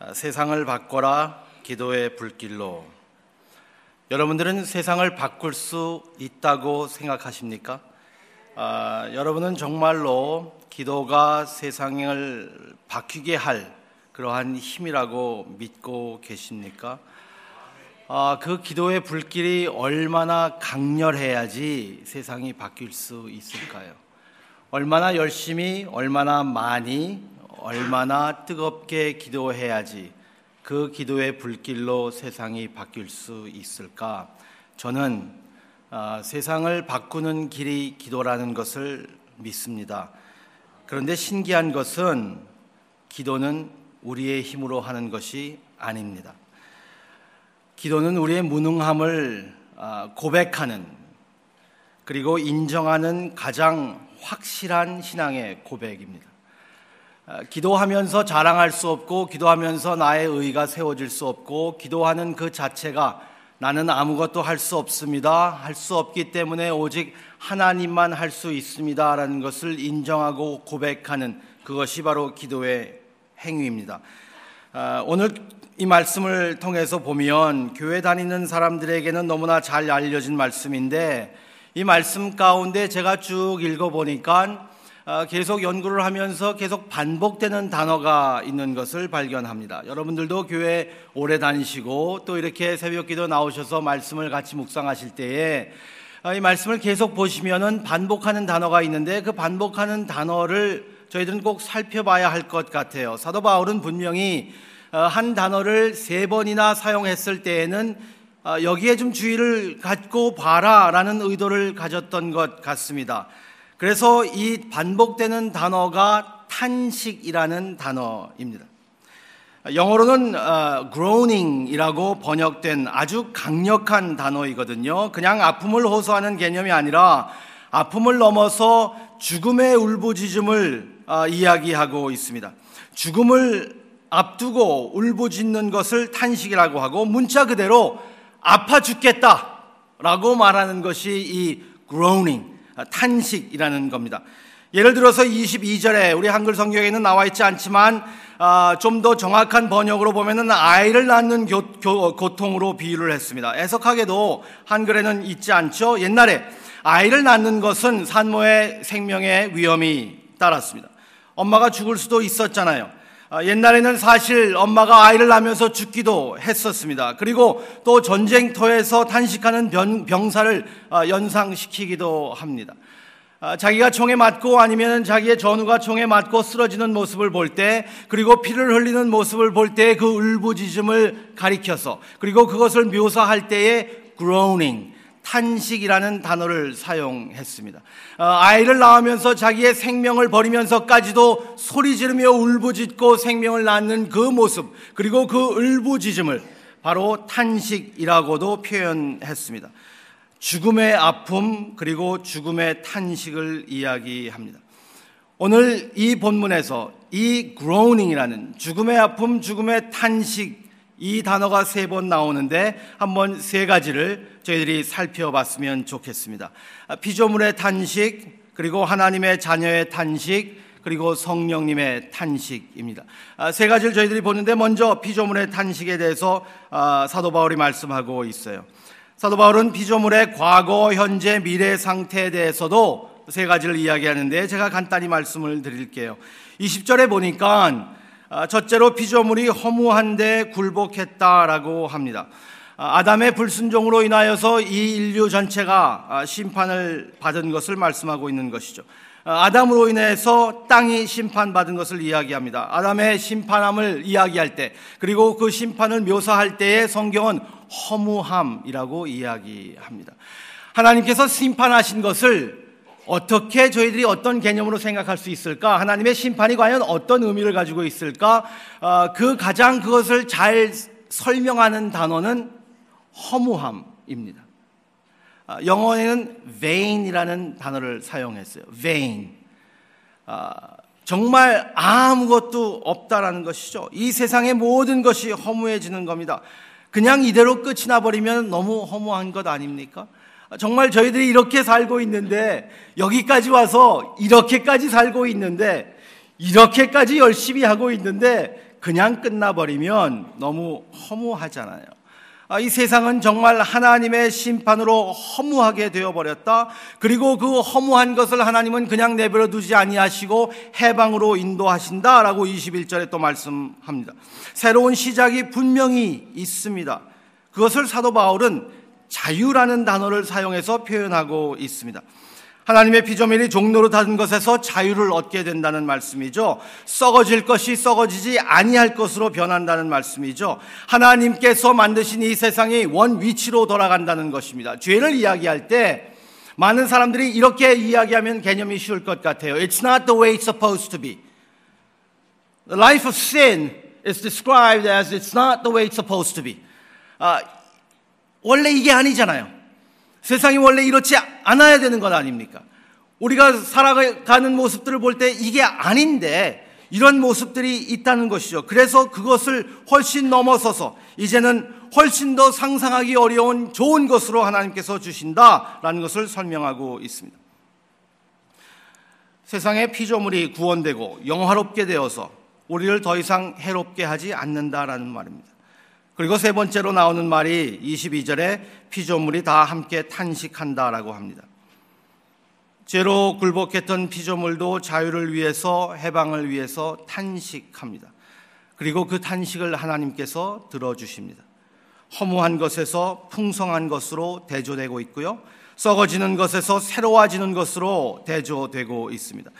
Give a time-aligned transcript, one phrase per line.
[0.00, 2.86] 아, 세상을 바꿔라 기도의 불길로
[4.12, 7.80] 여러분들은 세상을 바꿀 수 있다고 생각하십니까?
[8.54, 13.74] 아, 여러분은 정말로 기도가 세상을 바뀌게 할
[14.12, 17.00] 그러한 힘이라고 믿고 계십니까?
[18.06, 23.94] 아, 그 기도의 불길이 얼마나 강렬해야지 세상이 바뀔 수 있을까요?
[24.70, 27.20] 얼마나 열심히, 얼마나 많이,
[27.60, 30.12] 얼마나 뜨겁게 기도해야지
[30.62, 34.28] 그 기도의 불길로 세상이 바뀔 수 있을까?
[34.76, 35.32] 저는
[35.90, 40.10] 아, 세상을 바꾸는 길이 기도라는 것을 믿습니다.
[40.86, 42.38] 그런데 신기한 것은
[43.08, 43.70] 기도는
[44.02, 46.34] 우리의 힘으로 하는 것이 아닙니다.
[47.76, 50.86] 기도는 우리의 무능함을 아, 고백하는
[52.04, 56.27] 그리고 인정하는 가장 확실한 신앙의 고백입니다.
[57.30, 63.20] 아, 기도하면서 자랑할 수 없고, 기도하면서 나의 의가 세워질 수 없고, 기도하는 그 자체가
[63.58, 65.50] 나는 아무것도 할 수 없습니다.
[65.50, 69.14] 할 수 없기 때문에 오직 하나님만 할 수 있습니다.
[69.14, 72.98] 라는 것을 인정하고 고백하는 그것이 바로 기도의
[73.40, 74.00] 행위입니다.
[74.72, 75.28] 아, 오늘
[75.76, 81.36] 이 말씀을 통해서 보면 교회 다니는 사람들에게는 너무나 잘 알려진 말씀인데
[81.74, 84.77] 이 말씀 가운데 제가 쭉 읽어보니까 아,
[85.30, 89.84] 계속 연구를 하면서 계속 반복되는 단어가 있는 것을 발견합니다.
[89.86, 95.70] 여러분들도 교회 오래 다니시고 또 이렇게 새벽 기도 나오셔서 말씀을 같이 묵상하실 때에
[96.22, 102.42] 아, 이 말씀을 계속 보시면은 반복하는 단어가 있는데 그 반복하는 단어를 저희들은 꼭 살펴봐야 할
[102.42, 103.16] 것 같아요.
[103.16, 104.52] 사도 바울은 분명히
[104.92, 107.96] 어, 한 단어를 세 번이나 사용했을 때에는
[108.44, 113.28] 어, 여기에 좀 주의를 갖고 봐라 라는 의도를 가졌던 것 같습니다.
[113.78, 118.64] 그래서 이 반복되는 단어가 탄식이라는 단어입니다.
[119.72, 125.12] 영어로는 어, groaning이라고 번역된 아주 강력한 단어이거든요.
[125.12, 127.28] 그냥 아픔을 호소하는 개념이 아니라
[127.70, 132.50] 아픔을 넘어서 죽음의 울부짖음을 어, 이야기하고 있습니다.
[132.94, 133.80] 죽음을
[134.10, 137.98] 앞두고 울부짖는 것을 탄식이라고 하고 문자 그대로
[138.40, 144.22] 아파 죽겠다라고 말하는 것이 이 groaning 탄식이라는 겁니다.
[144.74, 148.04] 예를 들어서 22절에 우리 한글 성경에는 나와 있지 않지만
[148.40, 153.56] 아, 좀 더 정확한 번역으로 보면은 아이를 낳는 교, 교, 고통으로 비유를 했습니다.
[153.56, 156.00] 애석하게도 한글에는 있지 않죠.
[156.00, 156.44] 옛날에
[156.82, 160.88] 아이를 낳는 것은 산모의 생명의 위험이 따랐습니다.
[161.34, 162.97] 엄마가 죽을 수도 있었잖아요.
[163.30, 167.16] 아, 옛날에는 사실 엄마가 아이를 낳으면서 죽기도 했었습니다.
[167.18, 169.70] 그리고 또 전쟁터에서 탄식하는
[170.06, 172.72] 병, 사를 아, 연상시키기도 합니다.
[173.40, 178.72] 아, 자기가 총에 맞고 아니면 자기의 전우가 총에 맞고 쓰러지는 모습을 볼 때, 그리고 피를
[178.74, 183.88] 흘리는 모습을 볼 때 그 울부짖음을 가리켜서, 그리고 그것을 묘사할 때에
[184.18, 184.92] groaning,
[185.28, 187.82] 탄식이라는 단어를 사용했습니다.
[188.16, 195.38] 어, 아이를 낳으면서 자기의 생명을 버리면서까지도 소리 지르며 울부짖고 생명을 낳는 그 모습, 그리고 그
[195.38, 196.42] 울부짖음을
[196.82, 199.68] 바로 탄식이라고도 표현했습니다.
[200.38, 204.60] 죽음의 아픔 그리고 죽음의 탄식을 이야기합니다.
[205.36, 210.67] 오늘 이 본문에서 이 groaning이라는 죽음의 아픔, 죽음의 탄식
[210.98, 216.50] 이 단어가 세 번 나오는데 한번 세 가지를 저희들이 살펴봤으면 좋겠습니다.
[217.00, 223.04] 피조물의 탄식, 그리고 하나님의 자녀의 탄식, 그리고 성령님의 탄식입니다.
[223.52, 228.64] 세 가지를 저희들이 보는데 먼저 피조물의 탄식에 대해서 아, 사도 바울이 말씀하고 있어요.
[229.16, 236.16] 사도 바울은 피조물의 과거, 현재, 미래 상태에 대해서도 세 가지를 이야기하는데 제가 간단히 말씀을 드릴게요.
[236.60, 237.97] 20절에 보니까 아,
[238.48, 242.26] 첫째로 피조물이 허무한데 굴복했다라고 합니다.
[242.76, 248.82] 아, 아담의 불순종으로 인하여서 이 인류 전체가 아, 심판을 받은 것을 말씀하고 있는 것이죠.
[249.24, 252.68] 아담으로 인해서 땅이 심판받은 것을 이야기합니다.
[252.70, 257.40] 아담의 심판함을 이야기할 때, 그리고 그 심판을 묘사할 때에 성경은
[257.90, 260.14] 허무함이라고 이야기합니다.
[260.72, 262.67] 하나님께서 심판하신 것을
[263.08, 265.80] 어떻게 저희들이 어떤 개념으로 생각할 수 있을까?
[265.80, 268.44] 하나님의 심판이 과연 어떤 의미를 가지고 있을까?
[268.80, 270.72] 어, 그 가장 그것을 잘
[271.08, 272.50] 설명하는 단어는
[273.32, 274.42] 허무함입니다.
[275.48, 278.64] 어, 영어에는 vain이라는 단어를 사용했어요.
[278.78, 279.30] vain.
[280.26, 280.50] 어,
[281.04, 283.88] 정말 아무것도 없다라는 것이죠.
[283.92, 286.42] 이 세상의 모든 것이 허무해지는 겁니다.
[286.90, 290.06] 그냥 이대로 끝이 나버리면 너무 허무한 것 아닙니까?
[290.56, 295.94] 정말 저희들이 이렇게 살고 있는데, 여기까지 와서 이렇게까지 살고 있는데,
[296.38, 301.84] 이렇게까지 열심히 하고 있는데, 그냥 끝나버리면 너무 허무하잖아요.
[302.50, 306.68] 아, 이 세상은 정말 하나님의 심판으로 허무하게 되어버렸다.
[306.98, 314.14] 그리고 그 허무한 것을 하나님은 그냥 내버려 두지 아니하시고 해방으로 인도하신다 라고 21절에 또 말씀합니다.
[314.54, 317.02] 새로운 시작이 분명히 있습니다.
[317.52, 318.77] 그것을 사도 바울은
[319.08, 322.00] 자유라는 단어를 사용해서 표현하고 있습니다.
[322.68, 326.60] 하나님의 피조물이 종로로 닫은 것에서 자유를 얻게 된다는 말씀이죠.
[326.84, 330.58] 썩어질 것이 썩어지지 아니할 것으로 변한다는 말씀이죠.
[330.86, 334.78] 하나님께서 만드신 이 세상이 원 위치로 돌아간다는 것입니다.
[334.78, 336.12] 죄를 이야기할 때
[336.56, 339.54] 많은 사람들이 이렇게 이야기하면 개념이 쉬울 것 같아요.
[339.54, 341.18] It's not the way it's supposed to be.
[342.66, 343.74] The life of sin
[344.06, 346.58] is described as it's not the way it's supposed to be.
[347.18, 347.40] 아,
[348.42, 349.48] 원래 이게 아니잖아요.
[350.22, 352.60] 세상이 원래 이렇지 않아야 되는 것 아닙니까?
[353.18, 358.62] 우리가 살아가는 모습들을 볼 때 이게 아닌데 이런 모습들이 있다는 것이죠.
[358.66, 367.00] 그래서 그것을 훨씬 넘어서서 이제는 훨씬 더 상상하기 어려운 좋은 것으로 하나님께서 주신다라는 것을 설명하고
[367.00, 367.36] 있습니다.
[369.44, 372.30] 세상의 피조물이 구원되고 영화롭게 되어서
[372.68, 375.48] 우리를 더 이상 해롭게 하지 않는다라는 말입니다.
[376.18, 378.60] 그리고 세 번째로 나오는 말이 22절에
[378.90, 381.44] 피조물이 다 함께 탄식한다라고 합니다.
[382.86, 388.08] 죄로 굴복했던 피조물도 자유를 위해서 해방을 위해서 탄식합니다.
[388.74, 391.44] 그리고 그 탄식을 하나님께서 들어주십니다.
[392.18, 395.40] 허무한 것에서 풍성한 것으로 대조되고 있고요.
[395.76, 399.52] 썩어지는 것에서 새로워지는 것으로 대조되고 있습니다.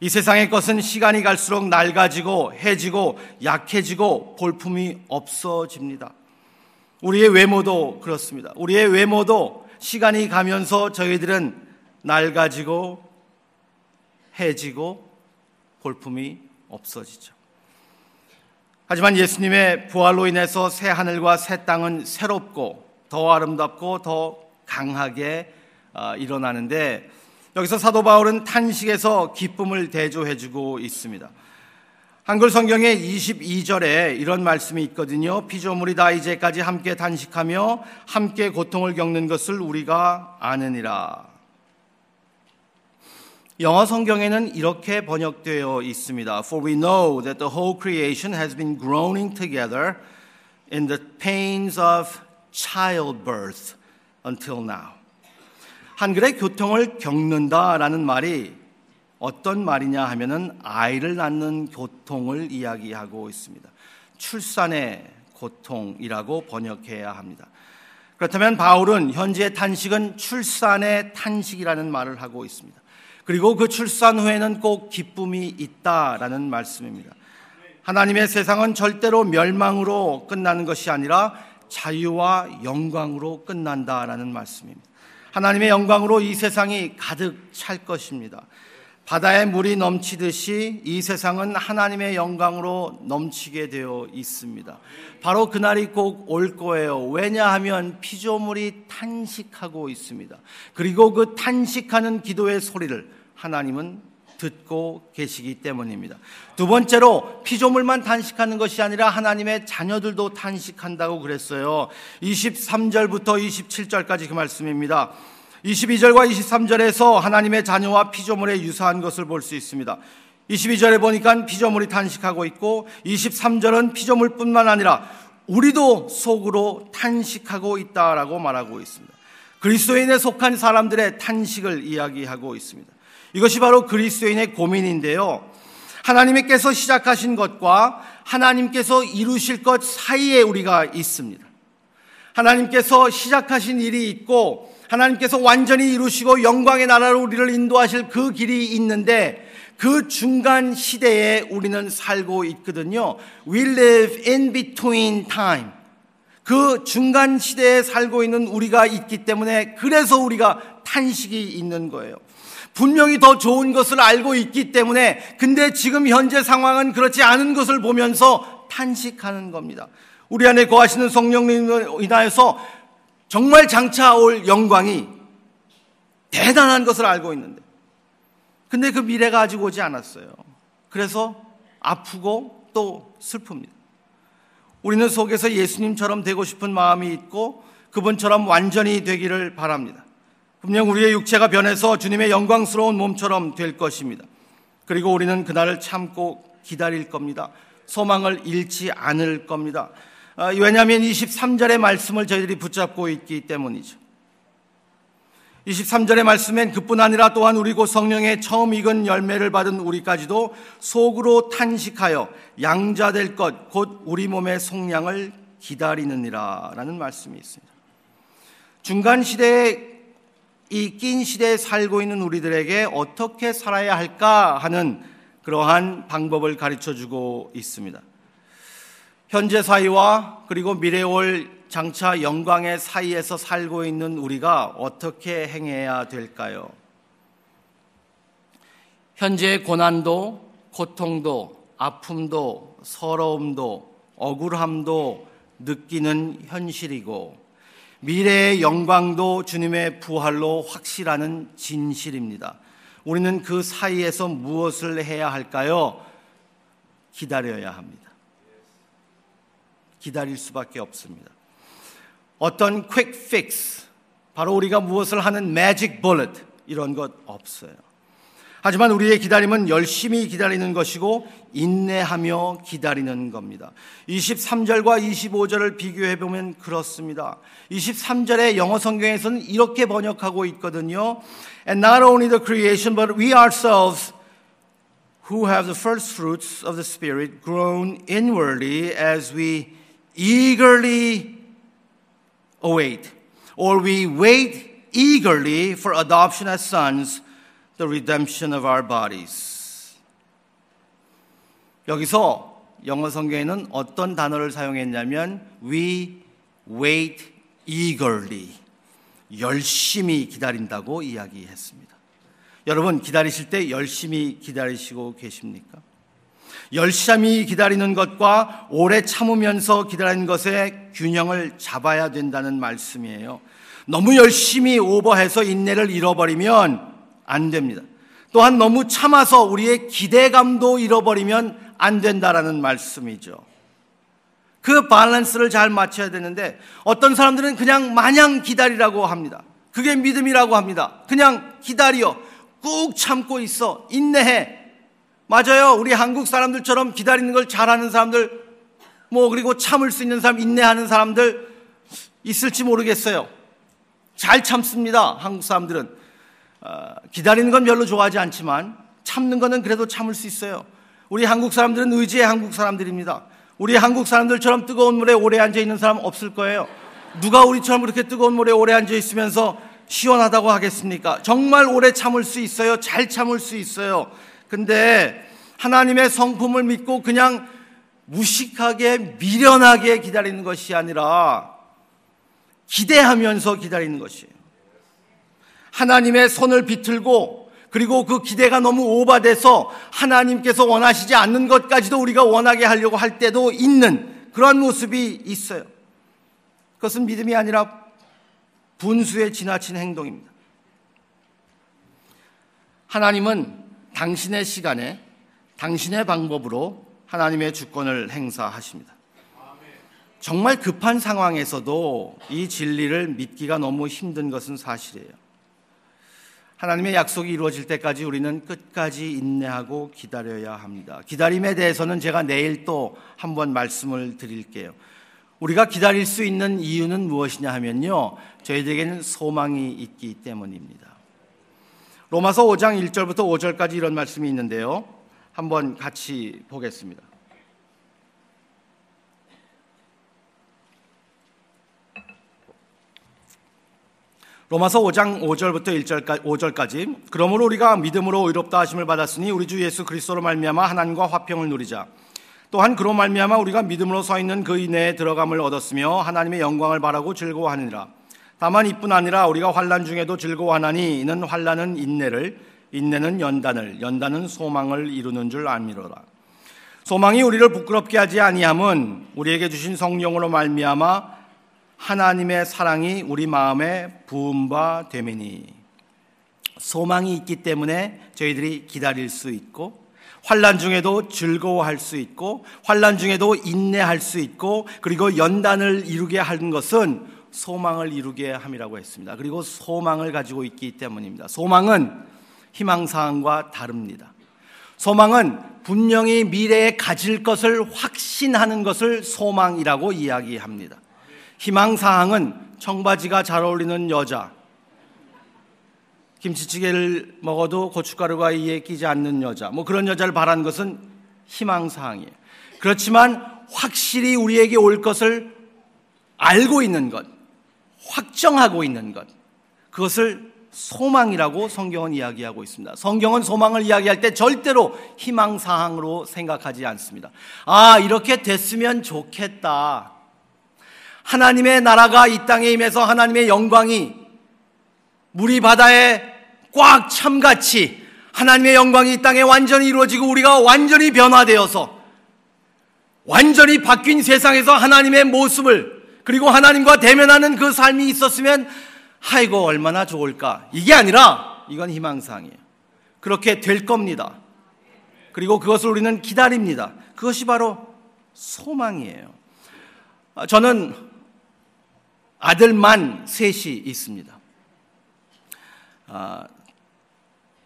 [0.00, 6.12] 이 세상의 것은 시간이 갈수록 낡아지고 해지고 약해지고 볼품이 없어집니다.
[7.00, 8.52] 우리의 외모도 그렇습니다.
[8.56, 11.66] 우리의 외모도 시간이 가면서 저희들은
[12.02, 13.02] 낡아지고
[14.38, 15.08] 해지고
[15.82, 17.34] 볼품이 없어지죠.
[18.86, 25.52] 하지만 예수님의 부활로 인해서 새 하늘과 새 땅은 새롭고 더 아름답고 더 강하게
[25.94, 27.08] 아, 일어나는데
[27.56, 31.30] 여기서 사도 바울은 탄식에서 기쁨을 대조해주고 있습니다.
[32.22, 35.46] 한글 성경에 22절에 이런 말씀이 있거든요.
[35.46, 41.28] 피조물이 다 이제까지 함께 단식하며 함께 고통을 겪는 것을 우리가 아느니라.
[43.60, 46.38] 영어 성경에는 이렇게 번역되어 있습니다.
[46.40, 49.96] For we know that the whole creation has been groaning together
[50.70, 52.20] in the pains of
[52.52, 53.76] childbirth
[54.26, 54.95] until now.
[55.96, 58.54] 한글의 교통을 겪는다라는 말이
[59.18, 63.66] 어떤 말이냐 하면은 아이를 낳는 고통을 이야기하고 있습니다.
[64.18, 67.46] 출산의 고통이라고 번역해야 합니다.
[68.18, 72.78] 그렇다면 바울은 현재 탄식은 출산의 탄식이라는 말을 하고 있습니다.
[73.24, 77.10] 그리고 그 출산 후에는 꼭 기쁨이 있다라는 말씀입니다.
[77.82, 81.34] 하나님의 세상은 절대로 멸망으로 끝나는 것이 아니라
[81.68, 84.95] 자유와 영광으로 끝난다라는 말씀입니다.
[85.36, 88.46] 하나님의 영광으로 이 세상이 가득 찰 것입니다.
[89.04, 94.78] 바다에 물이 넘치듯이 이 세상은 하나님의 영광으로 넘치게 되어 있습니다.
[95.20, 97.06] 바로 그날이 꼭 올 거예요.
[97.08, 100.38] 왜냐하면 피조물이 탄식하고 있습니다.
[100.72, 104.00] 그리고 그 탄식하는 기도의 소리를 하나님은
[104.38, 106.16] 듣고 계시기 때문입니다.
[106.56, 111.88] 두 번째로 피조물만 탄식하는 것이 아니라 하나님의 자녀들도 탄식한다고 그랬어요.
[112.22, 115.12] 23절부터 27절까지 그 말씀입니다.
[115.64, 119.98] 22절과 23절에서 하나님의 자녀와 피조물의 유사한 것을 볼 수 있습니다.
[120.50, 125.10] 22절에 보니까 피조물이 탄식하고 있고 23절은 피조물뿐만 아니라
[125.46, 129.14] 우리도 속으로 탄식하고 있다라고 말하고 있습니다.
[129.60, 132.95] 그리스도인에 속한 사람들의 탄식을 이야기하고 있습니다.
[133.36, 135.44] 이것이 바로 그리스도인의 고민인데요.
[136.02, 141.44] 하나님께서 시작하신 것과 하나님께서 이루실 것 사이에 우리가 있습니다.
[142.32, 150.08] 하나님께서 시작하신 일이 있고 하나님께서 완전히 이루시고 영광의 나라로 우리를 인도하실 그 길이 있는데 그
[150.08, 153.18] 중간 시대에 우리는 살고 있거든요.
[153.46, 155.72] We live in between time.
[156.42, 162.16] 그 중간 시대에 살고 있는 우리가 있기 때문에 그래서 우리가 탄식이 있는 거예요.
[162.76, 168.66] 분명히 더 좋은 것을 알고 있기 때문에 근데 지금 현재 상황은 그렇지 않은 것을 보면서
[168.70, 169.88] 탄식하는 겁니다.
[170.28, 172.58] 우리 안에 거하시는 성령님을 인하여서
[173.28, 175.08] 정말 장차 올 영광이
[176.30, 177.62] 대단한 것을 알고 있는데
[178.68, 180.28] 근데 그 미래가 아직 오지 않았어요.
[180.90, 181.34] 그래서
[181.80, 183.70] 아프고 또 슬픕니다.
[184.82, 190.05] 우리는 속에서 예수님처럼 되고 싶은 마음이 있고 그분처럼 완전히 되기를 바랍니다.
[190.60, 194.24] 분명 우리의 육체가 변해서 주님의 영광스러운 몸처럼 될 것입니다.
[194.84, 197.50] 그리고 우리는 그날을 참고 기다릴 겁니다.
[197.86, 199.90] 소망을 잃지 않을 겁니다.
[200.36, 203.98] 아, 왜냐하면 23절의 말씀을 저희들이 붙잡고 있기 때문이죠.
[205.66, 212.28] 23절의 말씀엔 그뿐 아니라 또한 우리 곧 성령의 처음 익은 열매를 받은 우리까지도 속으로 탄식하여
[212.62, 217.72] 양자될 것, 곧 우리 몸의 속량을 기다리느니라 라는 말씀이 있습니다.
[218.82, 219.95] 중간 시대에
[220.70, 225.02] 이 낀 시대에 살고 있는 우리들에게 어떻게 살아야 할까 하는
[225.42, 228.00] 그러한 방법을 가르쳐 주고 있습니다.
[229.28, 236.68] 현재 사이와 그리고 미래 올 장차 영광의 사이에서 살고 있는 우리가 어떻게 행해야 될까요?
[239.14, 245.26] 현재의 고난도, 고통도, 아픔도, 서러움도, 억울함도
[245.60, 247.45] 느끼는 현실이고,
[248.06, 252.56] 미래의 영광도 주님의 부활로 확실하는 진실입니다.
[253.04, 256.06] 우리는 그 사이에서 무엇을 해야 할까요?
[257.10, 258.12] 기다려야 합니다.
[259.98, 261.32] 기다릴 수밖에 없습니다.
[262.38, 263.28] 어떤 quick
[264.34, 266.00] 바로 우리가 무엇을 하는 magic
[266.68, 267.74] 이런 것 없어요.
[268.66, 273.70] 하지만 우리의 기다림은 열심히 기다리는 것이고 인내하며 기다리는 겁니다.
[274.08, 277.38] 23절과 25절을 비교해 보면 그렇습니다.
[277.70, 281.22] 23절의 영어 성경에서는 이렇게 번역하고 있거든요.
[281.68, 284.12] And not only the creation but we ourselves
[285.30, 289.76] who have the first fruits of the spirit grown inwardly as we
[290.16, 291.38] eagerly
[292.64, 293.12] await
[293.54, 297.20] or we wait eagerly for adoption as sons
[297.78, 299.96] the redemption of our bodies.
[301.88, 302.56] 여기서
[302.86, 306.22] 영어 성경에는 어떤 단어를 사용했냐면 we
[306.68, 307.32] wait
[307.66, 308.48] eagerly
[309.38, 311.94] 열심히 기다린다고 이야기했습니다.
[312.66, 315.80] 여러분 기다리실 때 열심히 기다리시고 계십니까?
[316.72, 323.40] 열심히 기다리는 것과 오래 참으면서 기다리는 것의 균형을 잡아야 된다는 말씀이에요.
[323.86, 326.95] 너무 열심히 오버해서 인내를 잃어버리면
[327.26, 327.82] 안 됩니다.
[328.32, 333.36] 또한 너무 참아서 우리의 기대감도 잃어버리면 안 된다라는 말씀이죠.
[334.60, 339.42] 그 밸런스를 잘 맞춰야 되는데 어떤 사람들은 그냥 마냥 기다리라고 합니다.
[339.70, 341.02] 그게 믿음이라고 합니다.
[341.06, 342.16] 그냥 기다려.
[342.62, 343.86] 꾹 참고 있어.
[343.90, 344.58] 인내해.
[345.28, 345.74] 맞아요.
[345.78, 348.44] 우리 한국 사람들처럼 기다리는 걸 잘하는 사람들,
[349.10, 351.48] 뭐, 그리고 참을 수 있는 사람, 인내하는 사람들
[352.24, 353.28] 있을지 모르겠어요.
[354.16, 355.14] 잘 참습니다.
[355.14, 356.05] 한국 사람들은.
[356.66, 360.64] 어, 기다리는 건 별로 좋아하지 않지만 참는 거는 그래도 참을 수 있어요.
[361.08, 363.22] 우리 한국 사람들은 의지의 한국 사람들입니다.
[363.56, 366.66] 우리 한국 사람들처럼 뜨거운 물에 오래 앉아 있는 사람 없을 거예요.
[367.20, 369.56] 누가 우리처럼 그렇게 뜨거운 물에 오래 앉아 있으면서
[369.86, 371.22] 시원하다고 하겠습니까?
[371.22, 372.80] 정말 오래 참을 수 있어요.
[372.80, 374.10] 잘 참을 수 있어요.
[374.48, 375.24] 근데
[375.58, 377.46] 하나님의 성품을 믿고 그냥
[378.06, 381.54] 무식하게 미련하게 기다리는 것이 아니라
[382.66, 384.35] 기대하면서 기다리는 것이에요.
[385.76, 392.96] 하나님의 손을 비틀고 그리고 그 기대가 너무 오바돼서 하나님께서 원하시지 않는 것까지도 우리가 원하게 하려고
[392.96, 395.64] 할 때도 있는 그런 모습이 있어요.
[396.76, 397.84] 그것은 믿음이 아니라
[398.78, 400.30] 분수에 지나친 행동입니다.
[402.86, 403.64] 하나님은
[403.94, 405.00] 당신의 시간에
[405.58, 408.94] 당신의 방법으로 하나님의 주권을 행사하십니다.
[410.20, 415.25] 정말 급한 상황에서도 이 진리를 믿기가 너무 힘든 것은 사실이에요.
[416.56, 421.02] 하나님의 약속이 이루어질 때까지 우리는 끝까지 인내하고 기다려야 합니다.
[421.04, 424.72] 기다림에 대해서는 제가 내일 또 한번 말씀을 드릴게요.
[425.38, 428.16] 우리가 기다릴 수 있는 이유는 무엇이냐 하면요.
[428.42, 430.96] 저희들에게는 소망이 있기 때문입니다.
[432.08, 434.88] 로마서 5장 1절부터 5절까지 이런 말씀이 있는데요.
[435.32, 437.02] 한번 같이 보겠습니다.
[444.48, 446.96] 로마서 5장 5절부터 1절까지 5절까지.
[447.10, 451.88] 그러므로 우리가 믿음으로 의롭다 하심을 받았으니 우리 주 예수 그리스도로 말미암아 하나님과 화평을 누리자.
[452.52, 457.88] 또한 그로 말미암아 우리가 믿음으로 서 있는 그 인내에 들어감을 얻었으며 하나님의 영광을 바라고 즐거워하느니라.
[458.38, 462.38] 다만 이뿐 아니라 우리가 환란 중에도 즐거워하나니 이는 환란은 인내를
[462.70, 465.96] 인내는 연단을 연단은 소망을 이루는 줄 알미로라.
[466.84, 471.15] 소망이 우리를 부끄럽게 하지 아니함은 우리에게 주신 성령으로 말미암아
[471.76, 475.54] 하나님의 사랑이 우리 마음에 부음바 되매니
[476.58, 479.84] 소망이 있기 때문에 저희들이 기다릴 수 있고
[480.24, 487.06] 환란 중에도 즐거워할 수 있고 환란 중에도 인내할 수 있고 그리고 연단을 이루게 하는 것은
[487.30, 489.14] 소망을 이루게 함이라고 했습니다.
[489.16, 491.28] 그리고 소망을 가지고 있기 때문입니다.
[491.28, 491.92] 소망은
[492.52, 494.14] 희망 사항과 다릅니다.
[494.78, 500.76] 소망은 분명히 미래에 가질 것을 확신하는 것을 소망이라고 이야기합니다.
[501.38, 504.32] 희망사항은 청바지가 잘 어울리는 여자,
[506.20, 510.78] 김치찌개를 먹어도 고춧가루가 이에 끼지 않는 여자, 뭐 그런 여자를 바란 것은
[511.26, 512.10] 희망사항이에요.
[512.58, 515.34] 그렇지만 확실히 우리에게 올 것을
[516.16, 517.06] 알고 있는 것,
[517.86, 519.06] 확정하고 있는 것,
[519.70, 522.76] 그것을 소망이라고 성경은 이야기하고 있습니다.
[522.76, 527.10] 성경은 소망을 이야기할 때 절대로 희망사항으로 생각하지 않습니다.
[527.44, 529.95] 아, 이렇게 됐으면 좋겠다.
[531.06, 533.94] 하나님의 나라가 이 땅에 임해서 하나님의 영광이
[535.12, 536.02] 물이 바다에
[536.52, 541.76] 꽉 참같이 하나님의 영광이 이 땅에 완전히 이루어지고 우리가 완전히 변화되어서
[543.04, 548.48] 완전히 바뀐 세상에서 하나님의 모습을 그리고 하나님과 대면하는 그 삶이 있었으면
[549.12, 552.36] 아이고 얼마나 좋을까 이게 아니라 이건 희망사항이에요.
[552.98, 554.14] 그렇게 될 겁니다.
[555.12, 556.72] 그리고 그것을 우리는 기다립니다.
[556.96, 557.74] 그것이 바로
[558.14, 559.14] 소망이에요.
[560.16, 560.95] 아, 저는
[562.18, 564.18] 아들만 셋이 있습니다.
[565.88, 566.26] 아,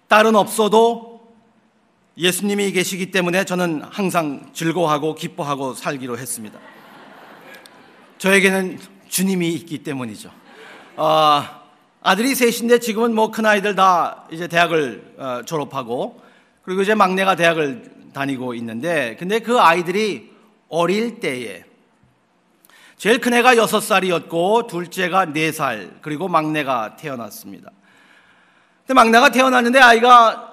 [0.09, 1.35] 딸은 없어도
[2.17, 6.59] 예수님이 계시기 때문에 저는 항상 즐거워하고 기뻐하고 살기로 했습니다.
[8.19, 10.31] 저에게는 주님이 있기 때문이죠.
[10.97, 11.43] 어,
[12.03, 16.21] 아들이 셋인데 지금은 뭐 큰 아이들 다 이제 대학을 어, 졸업하고
[16.63, 20.31] 그리고 이제 막내가 대학을 다니고 있는데 근데 그 아이들이
[20.69, 21.65] 어릴 때에
[23.01, 27.71] 제일 큰 애가 여섯 살이었고 둘째가 네살 그리고 막내가 태어났습니다.
[28.87, 30.53] 근데 막내가 태어났는데 아이가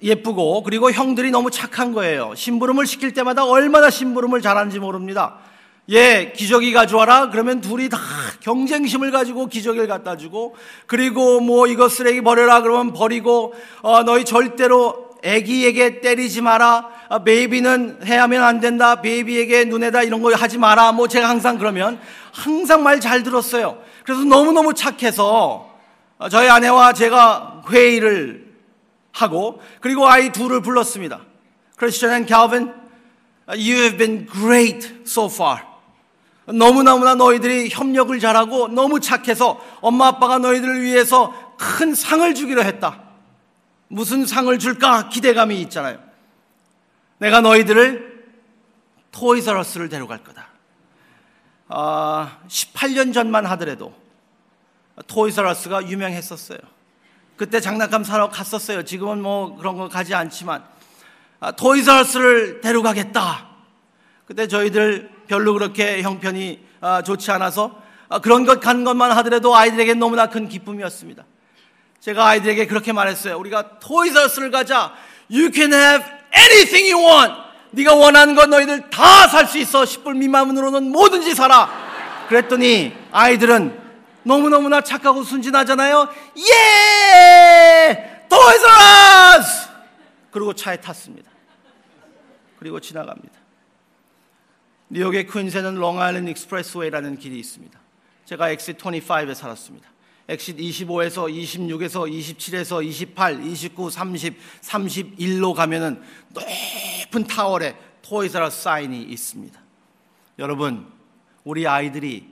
[0.00, 2.36] 예쁘고 그리고 형들이 너무 착한 거예요.
[2.36, 5.38] 심부름을 시킬 때마다 얼마나 심부름을 잘하는지 모릅니다.
[5.88, 7.30] 예, 기저귀 가져와라.
[7.30, 7.98] 그러면 둘이 다
[8.42, 10.54] 경쟁심을 가지고 기저귀를 갖다 주고,
[10.86, 12.60] 그리고 뭐 이거 쓰레기 버려라.
[12.60, 16.88] 그러면 버리고, 어, 너희 절대로 애기에게 때리지 마라.
[17.08, 19.00] 아, 베이비는 해야면 안 된다.
[19.00, 20.92] 베이비에게 눈에다 이런 거 하지 마라.
[20.92, 22.00] 뭐 제가 항상 그러면
[22.32, 23.82] 항상 말 잘 들었어요.
[24.04, 25.68] 그래서 너무너무 착해서
[26.18, 28.48] 어, 저희 아내와 제가 회의를
[29.12, 31.20] 하고, 그리고 아이 둘을 불렀습니다.
[31.78, 32.72] Christian and Calvin,
[33.48, 35.62] you have been great so far.
[36.46, 43.00] 너무너무나 너희들이 협력을 잘하고 너무 착해서 엄마 아빠가 너희들을 위해서 큰 상을 주기로 했다.
[43.88, 45.98] 무슨 상을 줄까 기대감이 있잖아요.
[47.18, 48.26] 내가 너희들을
[49.12, 50.48] 토이서러스를 데려갈 거다.
[51.68, 53.94] 아, 18년 전만 하더라도
[55.06, 56.58] 토이서러스가 유명했었어요.
[57.36, 58.84] 그때 장난감 사러 갔었어요.
[58.84, 60.64] 지금은 뭐 그런 거 가지 않지만
[61.40, 63.46] 아, 토이서러스를 데려가겠다.
[64.26, 69.94] 그때 저희들 별로 그렇게 형편이 아, 좋지 않아서 아, 그런 것 간 것만 하더라도 아이들에게
[69.94, 71.24] 너무나 큰 기쁨이었습니다.
[72.00, 73.38] 제가 아이들에게 그렇게 말했어요.
[73.38, 74.94] 우리가 토이서스를 가자.
[75.30, 76.04] You can have
[76.36, 77.34] anything you want.
[77.72, 79.82] 네가 원하는 것 너희들 다 살 수 있어.
[79.82, 81.68] 10불 미만으로는 뭐든지 사라.
[82.28, 83.78] 그랬더니 아이들은
[84.22, 86.08] 너무너무나 착하고 순진하잖아요.
[86.38, 88.24] 예!
[88.28, 89.68] Toys R Us!
[90.30, 91.30] 그리고 차에 탔습니다.
[92.58, 93.34] 그리고 지나갑니다.
[94.90, 97.78] 뉴욕의 퀸즈에는 Long Island Expressway라는 길이 있습니다.
[98.24, 99.88] 제가 엑시 25에 살았습니다.
[100.28, 109.58] 엑시 25에서 26에서 27에서 28, 29, 30, 31로 가면은 높은 타월에 토이사라 사인이 있습니다.
[110.38, 110.86] 여러분,
[111.44, 112.28] 우리 아이들이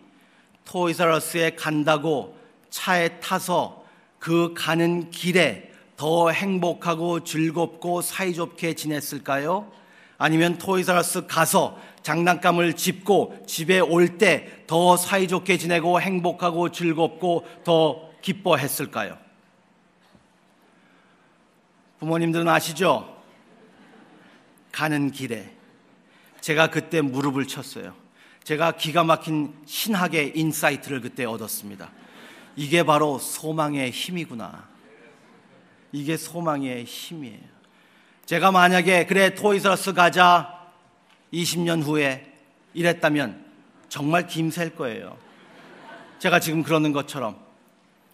[0.67, 2.37] 토이사라스에 간다고
[2.69, 3.85] 차에 타서
[4.19, 9.73] 그 가는 길에 더 행복하고 즐겁고 사이좋게 지냈을까요?
[10.19, 19.19] 아니면 토이사라스 가서 장난감을 짚고 집에 올 때 더 사이좋게 지내고 행복하고 즐겁고 더 기뻐했을까요?
[21.99, 23.21] 부모님들은 아시죠?
[24.71, 25.53] 가는 길에
[26.41, 27.95] 제가 그때 무릎을 쳤어요.
[28.45, 31.91] 제가 기가 막힌 신학의 insight를 그때 얻었습니다.
[32.55, 34.69] 이게 바로 소망의 힘이구나.
[35.91, 37.57] 이게 소망의 힘이에요.
[38.27, 40.56] 제가 만약에 그래 Toys R Us 가자
[41.43, 42.33] 20년 후에
[42.75, 43.45] 이랬다면
[43.89, 45.17] 정말 김샐 거예요.
[46.19, 47.37] 제가 지금 그러는 것처럼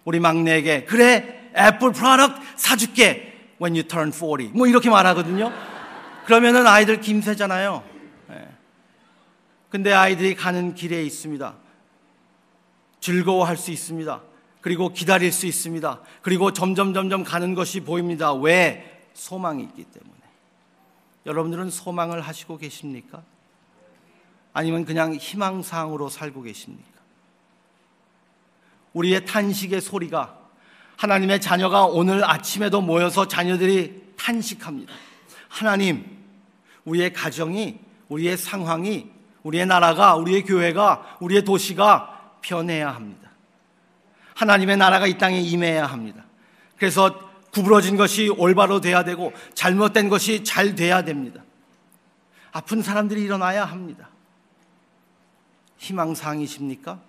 [0.04, 4.52] 우리 막내에게 그래 Apple product 사줄게 when you turn 40.
[4.56, 5.52] 뭐 이렇게 말하거든요.
[6.24, 7.84] 그러면은 아이들 김새잖아요.
[8.28, 8.48] 네.
[9.68, 11.54] 근데 아이들이 가는 길에 있습니다.
[13.00, 14.22] 즐거워할 수 있습니다.
[14.60, 16.00] 그리고 기다릴 수 있습니다.
[16.22, 18.32] 그리고 점점 점점 가는 것이 보입니다.
[18.32, 19.02] 왜?
[19.14, 20.21] 소망이 있기 때문에.
[21.26, 23.22] 여러분들은 소망을 하시고 계십니까?
[24.52, 26.90] 아니면 그냥 희망사항으로 살고 계십니까?
[28.92, 30.38] 우리의 탄식의 소리가
[30.96, 34.92] 하나님의 자녀가 오늘 아침에도 모여서 자녀들이 탄식합니다.
[35.48, 36.04] 하나님,
[36.84, 39.10] 우리의 가정이, 우리의 상황이,
[39.42, 43.30] 우리의 나라가, 우리의 교회가, 우리의 도시가 변해야 합니다.
[44.34, 46.24] 하나님의 나라가 이 땅에 임해야 합니다.
[46.76, 51.42] 그래서 구부러진 것이 올바로 돼야 되고 잘못된 것이 잘 돼야 됩니다.
[52.50, 54.08] 아픈 사람들이 일어나야 합니다.
[55.78, 57.00] 희망사항이십니까?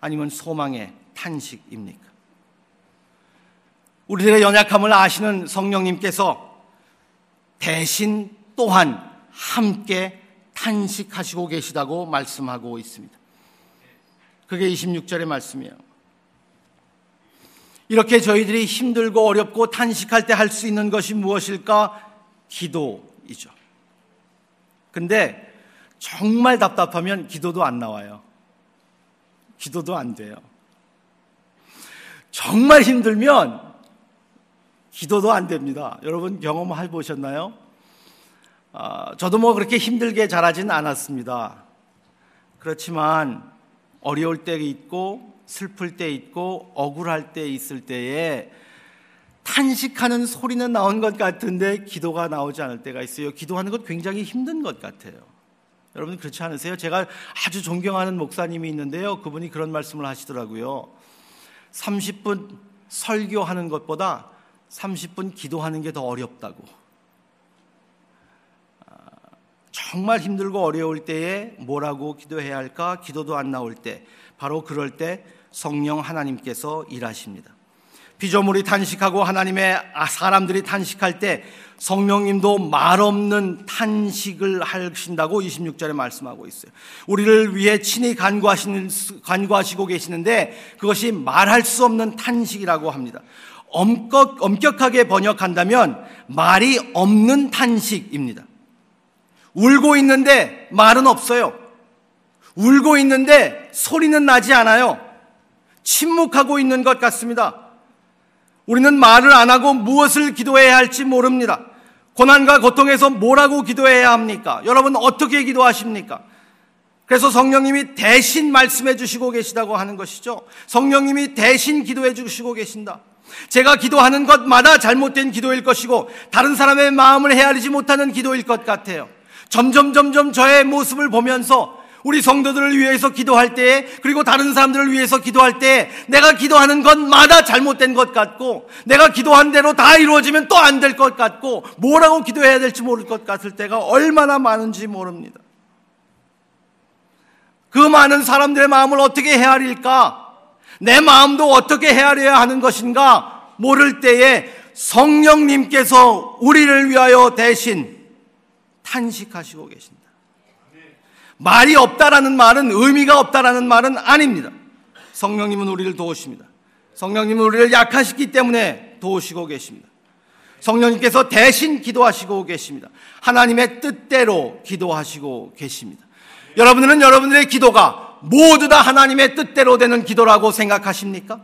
[0.00, 2.00] 아니면 소망의 탄식입니까?
[4.08, 6.62] 우리들의 연약함을 아시는 성령님께서
[7.58, 10.20] 대신 또한 함께
[10.54, 13.16] 탄식하시고 계시다고 말씀하고 있습니다.
[14.46, 15.72] 그게 26절의 말씀이에요.
[17.88, 22.10] 이렇게 저희들이 힘들고 어렵고 탄식할 때 할 수 있는 것이 무엇일까?
[22.48, 23.50] 기도이죠.
[24.90, 25.52] 근데
[25.98, 28.22] 정말 답답하면 기도도 안 나와요.
[29.58, 30.34] 기도도 안 돼요.
[32.30, 33.72] 정말 힘들면
[34.90, 35.98] 기도도 안 됩니다.
[36.02, 37.54] 여러분 경험해 보셨나요?
[38.72, 41.62] 아, 저도 뭐 그렇게 힘들게 자라진 않았습니다.
[42.58, 43.50] 그렇지만
[44.02, 48.50] 어려울 때 있고 슬플 때 있고 억울할 때 있을 때에
[49.42, 53.32] 탄식하는 소리는 나온 것 같은데 기도가 나오지 않을 때가 있어요.
[53.32, 55.14] 기도하는 것 굉장히 힘든 것 같아요.
[55.94, 56.76] 여러분 그렇지 않으세요?
[56.76, 57.06] 제가
[57.46, 59.20] 아주 존경하는 목사님이 있는데요.
[59.20, 60.88] 그분이 그런 말씀을 하시더라고요.
[61.72, 64.30] 30분 설교하는 것보다
[64.70, 66.64] 30분 기도하는 게 더 어렵다고.
[68.86, 68.94] 아,
[69.92, 73.02] 정말 힘들고 어려울 때에 뭐라고 기도해야 할까?
[73.04, 74.06] 기도도 안 나올 때,
[74.38, 77.54] 바로 그럴 때 성령 하나님께서 일하십니다.
[78.16, 81.44] 피조물이 탄식하고 하나님의 아, 사람들이 탄식할 때
[81.76, 86.72] 성령님도 말없는 탄식을 하신다고 26절에 말씀하고 있어요.
[87.06, 93.20] 우리를 위해 친히 간구하시고 계시는데 그것이 말할 수 없는 탄식이라고 합니다.
[93.68, 98.44] 엄격, 엄격하게 번역한다면 말이 없는 탄식입니다.
[99.54, 101.58] 울고 있는데 말은 없어요.
[102.54, 104.98] 울고 있는데 소리는 나지 않아요.
[105.82, 107.56] 침묵하고 있는 것 같습니다.
[108.66, 111.60] 우리는 말을 안 하고 무엇을 기도해야 할지 모릅니다.
[112.14, 114.62] 고난과 고통에서 뭐라고 기도해야 합니까?
[114.64, 116.22] 여러분 어떻게 기도하십니까?
[117.06, 120.42] 그래서 성령님이 대신 말씀해 주시고 계시다고 하는 것이죠.
[120.66, 123.00] 성령님이 대신 기도해 주시고 계신다.
[123.48, 129.08] 제가 기도하는 것마다 잘못된 기도일 것이고 다른 사람의 마음을 헤아리지 못하는 기도일 것 같아요.
[129.52, 135.58] 점점 점점 저의 모습을 보면서 우리 성도들을 위해서 기도할 때 그리고 다른 사람들을 위해서 기도할
[135.58, 140.96] 때 내가 기도하는 것마다 잘못된 것 같고 내가 기도한 대로 다 이루어지면 또 안 될
[140.96, 145.38] 것 같고 뭐라고 기도해야 될지 모를 것 같을 때가 얼마나 많은지 모릅니다.
[147.68, 150.30] 그 많은 사람들의 마음을 어떻게 헤아릴까?
[150.80, 153.50] 내 마음도 어떻게 헤아려야 하는 것인가?
[153.58, 158.01] 모를 때에 성령님께서 우리를 위하여 대신
[158.92, 160.02] 탄식하시고 계신다.
[161.38, 164.50] 말이 없다라는 말은 의미가 없다라는 말은 아닙니다.
[165.12, 166.44] 성령님은 우리를 도우십니다.
[166.94, 169.88] 성령님은 우리를 약하시기 때문에 도우시고 계십니다.
[170.60, 172.88] 성령님께서 대신 기도하시고 계십니다.
[173.22, 176.06] 하나님의 뜻대로 기도하시고 계십니다.
[176.56, 181.40] 여러분들은 여러분들의 기도가 모두 다 하나님의 뜻대로 되는 기도라고 생각하십니까?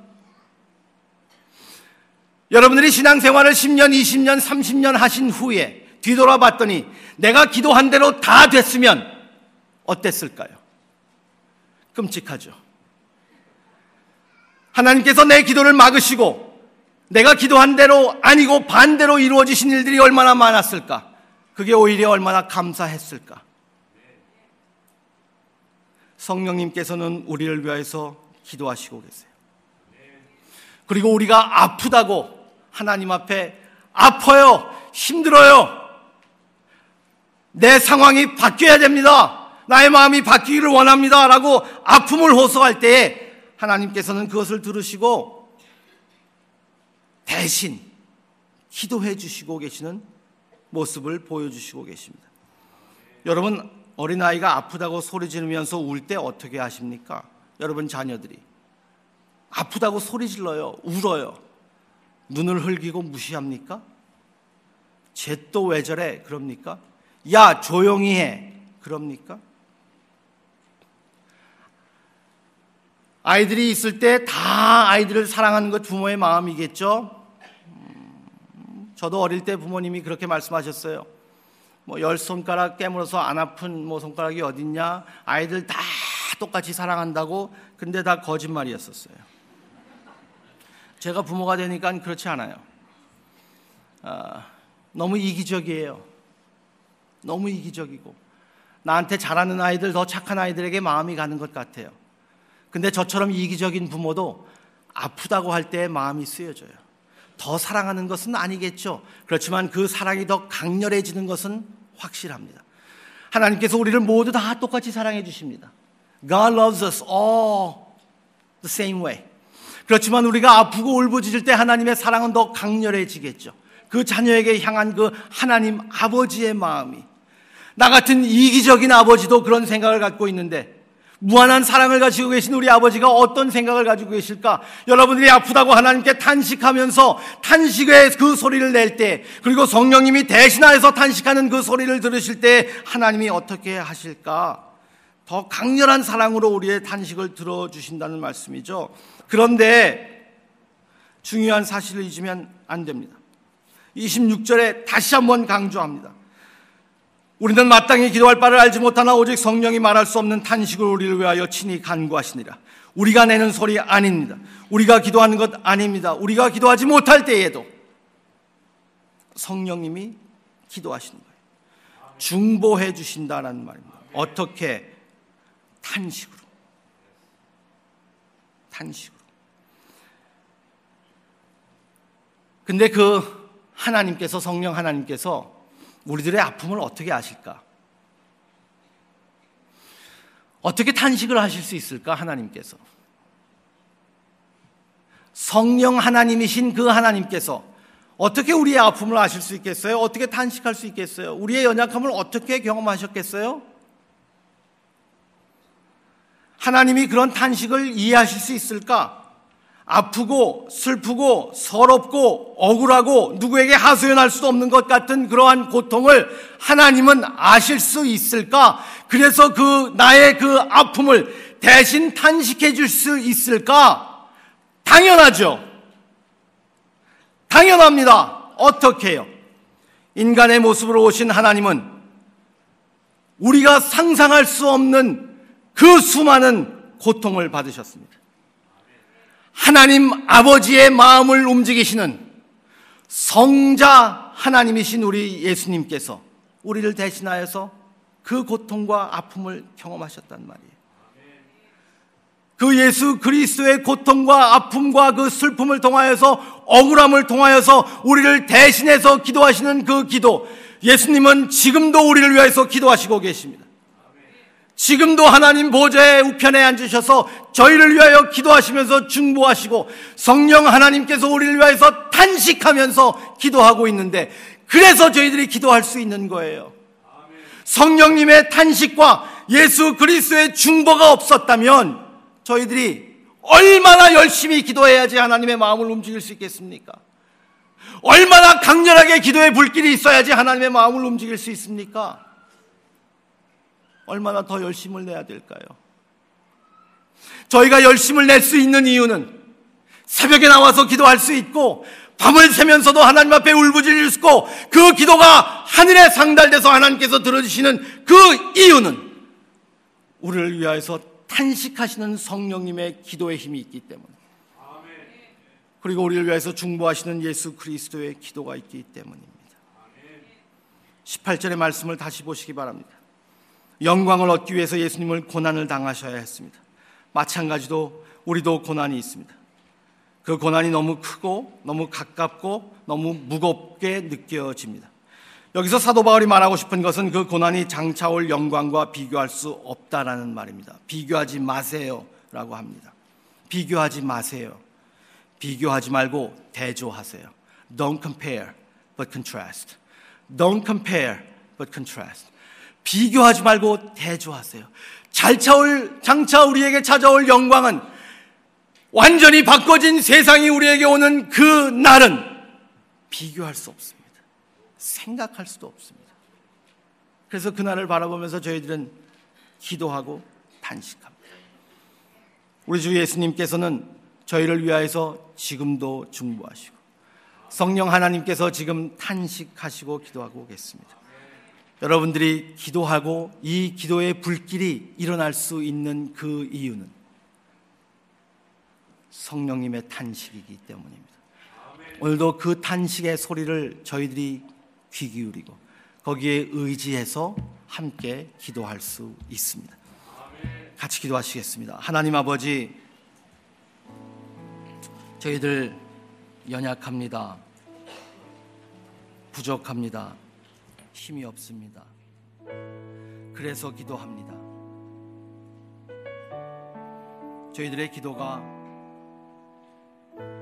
[2.50, 9.06] 여러분들이 신앙생활을 10년, 20년, 30년 하신 후에 뒤돌아봤더니 내가 기도한 대로 다 됐으면
[9.84, 10.50] 어땠을까요?
[11.94, 12.52] 끔찍하죠.
[14.72, 16.48] 하나님께서 내 기도를 막으시고
[17.08, 21.10] 내가 기도한 대로 아니고 반대로 이루어지신 일들이 얼마나 많았을까?
[21.54, 23.42] 그게 오히려 얼마나 감사했을까?
[26.18, 29.28] 성령님께서는 우리를 위하여서 기도하시고 계세요.
[30.86, 32.30] 그리고 우리가 아프다고
[32.70, 33.58] 하나님 앞에
[33.92, 35.87] 아파요, 힘들어요.
[37.52, 39.48] 내 상황이 바뀌어야 됩니다.
[39.66, 41.26] 나의 마음이 바뀌기를 원합니다.
[41.26, 45.56] 라고 아픔을 호소할 때에 하나님께서는 그것을 들으시고
[47.24, 47.80] 대신
[48.70, 50.02] 기도해 주시고 계시는
[50.70, 52.26] 모습을 보여주시고 계십니다.
[53.26, 57.22] 여러분, 어린아이가 아프다고 소리 지르면서 울 때 어떻게 하십니까?
[57.60, 58.38] 여러분 자녀들이.
[59.50, 60.76] 아프다고 소리 질러요.
[60.84, 61.36] 울어요.
[62.28, 63.82] 눈을 흘기고 무시합니까?
[65.14, 66.22] 쟤 또 왜 저래?
[66.22, 66.78] 그럽니까?
[67.32, 68.52] 야, 조용히 해.
[68.80, 69.38] 그럽니까?
[73.22, 77.26] 아이들이 있을 때 다 아이들을 사랑하는 것 부모의 마음이겠죠.
[77.66, 81.04] 음, 저도 어릴 때 부모님이 그렇게 말씀하셨어요.
[81.84, 85.04] 뭐 열 손가락 깨물어서 안 아픈 뭐 손가락이 어딨냐?
[85.24, 85.78] 아이들 다
[86.38, 89.14] 똑같이 사랑한다고 근데 다 거짓말이었었어요.
[90.98, 92.56] 제가 부모가 되니까 그렇지 않아요.
[94.02, 94.46] 아,
[94.92, 96.02] 너무 이기적이에요.
[97.22, 98.14] 너무 이기적이고
[98.82, 101.90] 나한테 잘하는 아이들 더 착한 아이들에게 마음이 가는 것 같아요.
[102.70, 104.46] 근데 저처럼 이기적인 부모도
[104.94, 106.70] 아프다고 할 때 마음이 쓰여져요.
[107.36, 109.02] 더 사랑하는 것은 아니겠죠.
[109.26, 112.62] 그렇지만 그 사랑이 더 강렬해지는 것은 확실합니다.
[113.30, 115.72] 하나님께서 우리를 모두 다 똑같이 사랑해 주십니다.
[116.26, 117.74] God loves us all
[118.62, 119.24] the same way.
[119.86, 123.52] 그렇지만 우리가 아프고 울부짖을 때 하나님의 사랑은 더 강렬해지겠죠.
[123.88, 127.04] 그 자녀에게 향한 그 하나님 아버지의 마음이
[127.78, 130.74] 나 같은 이기적인 아버지도 그런 생각을 갖고 있는데
[131.20, 134.62] 무한한 사랑을 가지고 계신 우리 아버지가 어떤 생각을 가지고 계실까?
[134.88, 142.00] 여러분들이 아프다고 하나님께 탄식하면서 탄식의 그 소리를 낼 때, 그리고 성령님이 대신하여서 탄식하는 그 소리를
[142.00, 144.64] 들으실 때 하나님이 어떻게 하실까?
[145.26, 148.88] 더 강렬한 사랑으로 우리의 탄식을 들어주신다는 말씀이죠.
[149.26, 150.34] 그런데
[151.22, 153.16] 중요한 사실을 잊으면 안 됩니다.
[153.96, 156.17] 26절에 다시 한번 강조합니다.
[157.38, 161.80] 우리는 마땅히 기도할 바를 알지 못하나 오직 성령이 말할 수 없는 탄식을 우리를 위하여 친히
[161.80, 162.58] 간구하시니라.
[162.94, 164.36] 우리가 내는 소리 아닙니다.
[164.70, 166.14] 우리가 기도하는 것 아닙니다.
[166.14, 167.64] 우리가 기도하지 못할 때에도
[169.36, 170.16] 성령님이
[170.68, 172.18] 기도하시는 거예요.
[172.18, 173.98] 중보해 주신다라는 말입니다.
[174.12, 174.92] 어떻게?
[175.80, 176.38] 탄식으로.
[178.70, 179.18] 탄식으로.
[182.64, 185.57] 근데 그 하나님께서 성령 하나님께서
[186.08, 187.62] 우리들의 아픔을 어떻게 아실까?
[190.62, 192.14] 어떻게 탄식을 하실 수 있을까?
[192.14, 192.76] 하나님께서.
[195.34, 197.62] 성령 하나님이신 그 하나님께서
[198.16, 199.98] 어떻게 우리의 아픔을 아실 수 있겠어요?
[199.98, 201.34] 어떻게 탄식할 수 있겠어요?
[201.34, 203.62] 우리의 연약함을 어떻게 경험하셨겠어요?
[206.56, 209.17] 하나님이 그런 탄식을 이해하실 수 있을까?
[209.90, 216.28] 아프고 슬프고 서럽고 억울하고 누구에게 하소연할 수도 없는 것 같은 그러한 고통을
[216.60, 218.84] 하나님은 아실 수 있을까?
[219.08, 224.26] 그래서 그 나의 그 아픔을 대신 탄식해 줄 수 있을까?
[224.84, 225.64] 당연하죠.
[227.48, 228.52] 당연합니다.
[228.58, 229.26] 어떻게 해요?
[230.14, 231.82] 인간의 모습으로 오신 하나님은
[233.38, 235.34] 우리가 상상할 수 없는
[235.72, 238.17] 그 수많은 고통을 받으셨습니다.
[239.52, 242.18] 하나님 아버지의 마음을 움직이시는
[243.08, 246.22] 성자 하나님이신 우리 예수님께서
[246.62, 247.70] 우리를 대신하여서
[248.22, 250.68] 그 고통과 아픔을 경험하셨단 말이에요.
[252.56, 260.48] 그 예수 그리스도의 고통과 아픔과 그 슬픔을 통하여서 억울함을 통하여서 우리를 대신해서 기도하시는 그 기도
[260.82, 263.64] 예수님은 지금도 우리를 위해서 기도하시고 계십니다.
[264.78, 273.88] 지금도 하나님 보좌의 우편에 앉으셔서 저희를 위하여 기도하시면서 중보하시고 성령 하나님께서 우리를 위하여서 탄식하면서 기도하고
[273.88, 274.30] 있는데
[274.66, 276.72] 그래서 저희들이 기도할 수 있는 거예요.
[277.64, 281.98] 성령님의 탄식과 예수 그리스도의 중보가 없었다면
[282.44, 286.92] 저희들이 얼마나 열심히 기도해야지 하나님의 마음을 움직일 수 있겠습니까?
[288.02, 292.27] 얼마나 강렬하게 기도의 불길이 있어야지 하나님의 마음을 움직일 수 있습니까?
[294.08, 295.60] 얼마나 더 열심을 내야 될까요?
[297.48, 299.38] 저희가 열심을 낼 수 있는 이유는
[300.06, 301.84] 새벽에 나와서 기도할 수 있고
[302.18, 308.14] 밤을 새면서도 하나님 앞에 울부짖을 수 있고 그 기도가 하늘에 상달돼서 하나님께서 들어주시는 그
[308.58, 309.08] 이유는
[310.20, 314.08] 우리를 위하여서 탄식하시는 성령님의 기도의 힘이 있기 때문에
[315.80, 319.28] 그리고 우리를 위해서 중보하시는 예수 그리스도의 기도가 있기 때문입니다.
[321.04, 322.90] 18절의 말씀을 다시 보시기 바랍니다.
[323.82, 326.58] 영광을 얻기 위해서 예수님을 고난을 당하셔야 했습니다.
[327.12, 329.34] 마찬가지로 우리도 고난이 있습니다.
[330.22, 334.88] 그 고난이 너무 크고 너무 가깝고 너무 무겁게 느껴집니다.
[335.54, 340.74] 여기서 사도 바울이 말하고 싶은 것은 그 고난이 장차 올 영광과 비교할 수 없다라는 말입니다.
[340.86, 342.92] 비교하지 마세요라고 합니다.
[343.48, 344.58] 비교하지 마세요.
[345.38, 347.28] 비교하지 말고 대조하세요.
[347.74, 348.52] Don't compare,
[348.96, 349.76] but contrast.
[350.36, 351.22] Don't compare,
[351.56, 352.26] but contrast.
[352.88, 354.66] 비교하지 말고 대조하세요.
[355.10, 357.82] 잘 차올, 장차 우리에게 찾아올 영광은
[358.92, 362.18] 완전히 바꿔진 세상이 우리에게 오는 그 날은
[363.10, 364.08] 비교할 수 없습니다.
[364.78, 366.08] 생각할 수도 없습니다.
[367.28, 368.90] 그래서 그 날을 바라보면서 저희들은
[369.58, 370.22] 기도하고
[370.62, 371.18] 단식합니다.
[372.64, 373.86] 우리 주 예수님께서는
[374.24, 376.74] 저희를 위하여서 지금도 중보하시고
[377.50, 380.97] 성령 하나님께서 지금 탄식하시고 기도하고 계십니다.
[381.80, 386.90] 여러분들이 기도하고 이 기도의 불길이 일어날 수 있는 그 이유는
[389.10, 391.08] 성령님의 탄식이기 때문입니다.
[392.00, 394.42] 오늘도 그 탄식의 소리를 저희들이
[394.92, 395.56] 귀 기울이고
[396.02, 397.36] 거기에 의지해서
[397.66, 399.76] 함께 기도할 수 있습니다.
[400.76, 401.76] 같이 기도하시겠습니다.
[401.80, 402.74] 하나님 아버지,
[405.18, 405.76] 저희들
[406.48, 407.36] 연약합니다.
[409.32, 410.14] 부족합니다.
[410.98, 411.84] 힘이 없습니다.
[413.32, 414.36] 그래서 기도합니다.
[417.52, 418.38] 저희들의 기도가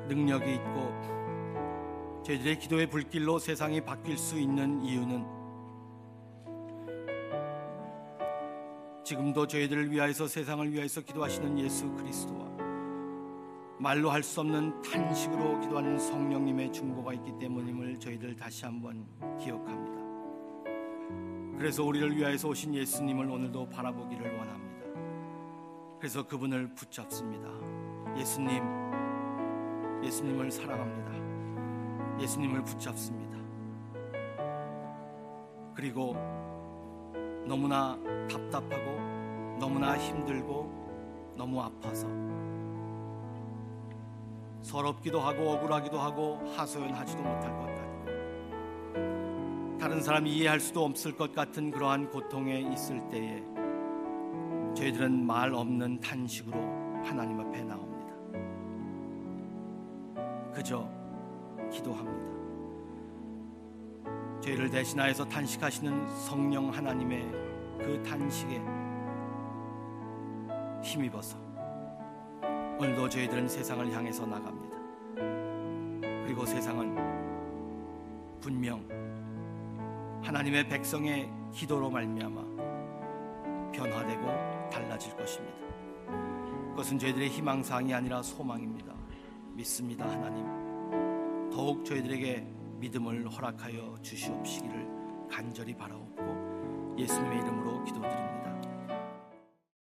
[0.09, 5.37] 능력이 있고 저희들의 기도의 불길로 세상이 바뀔 수 있는 이유는
[9.05, 12.47] 지금도 저희들을 위하여서 세상을 위하여서 기도하시는 예수 그리스도와
[13.79, 19.07] 말로 할 수 없는 탄식으로 기도하는 성령님의 중보가 있기 때문임을 저희들 다시 한번
[19.38, 19.96] 기억합니다.
[21.59, 24.87] 그래서 우리를 위하여서 오신 예수님을 오늘도 바라보기를 원합니다.
[25.99, 27.49] 그래서 그분을 붙잡습니다.
[28.19, 28.62] 예수님,
[30.05, 32.21] 예수님을 사랑합니다.
[32.21, 33.38] 예수님을 붙잡습니다.
[35.75, 36.14] 그리고
[37.47, 37.99] 너무나
[38.31, 42.07] 답답하고 너무나 힘들고 너무 아파서
[44.61, 47.76] 서럽기도 하고 억울하기도 하고 하소연하지도 못할 것
[49.87, 53.40] 다른 사람이 이해할 수도 없을 것 같은 그러한 고통에 있을 때에
[54.75, 56.59] 저희들은 말 없는 탄식으로
[57.05, 58.12] 하나님 앞에 나옵니다.
[60.53, 60.90] 그저
[61.70, 62.27] 기도합니다.
[64.40, 67.22] 저희를 대신하여서 탄식하시는 성령 하나님의
[67.79, 68.61] 그 탄식에
[70.83, 71.38] 힘입어서
[72.81, 74.77] 오늘도 저희들은 세상을 향해서 나갑니다.
[76.25, 76.96] 그리고 세상은
[78.40, 78.96] 분명
[80.27, 85.57] 하나님의 백성의 기도로 말미암아 변화되고 달라질 것입니다.
[86.71, 88.93] 그것은 저희들의 희망 사항이 아니라 소망입니다.
[89.53, 90.45] 믿습니다, 하나님.
[91.51, 92.45] 더욱 저희들에게
[92.81, 94.89] 믿음을 허락하여 주시옵시기를
[95.31, 98.36] 간절히 바라옵고 예수님의 이름으로 기도드립니다.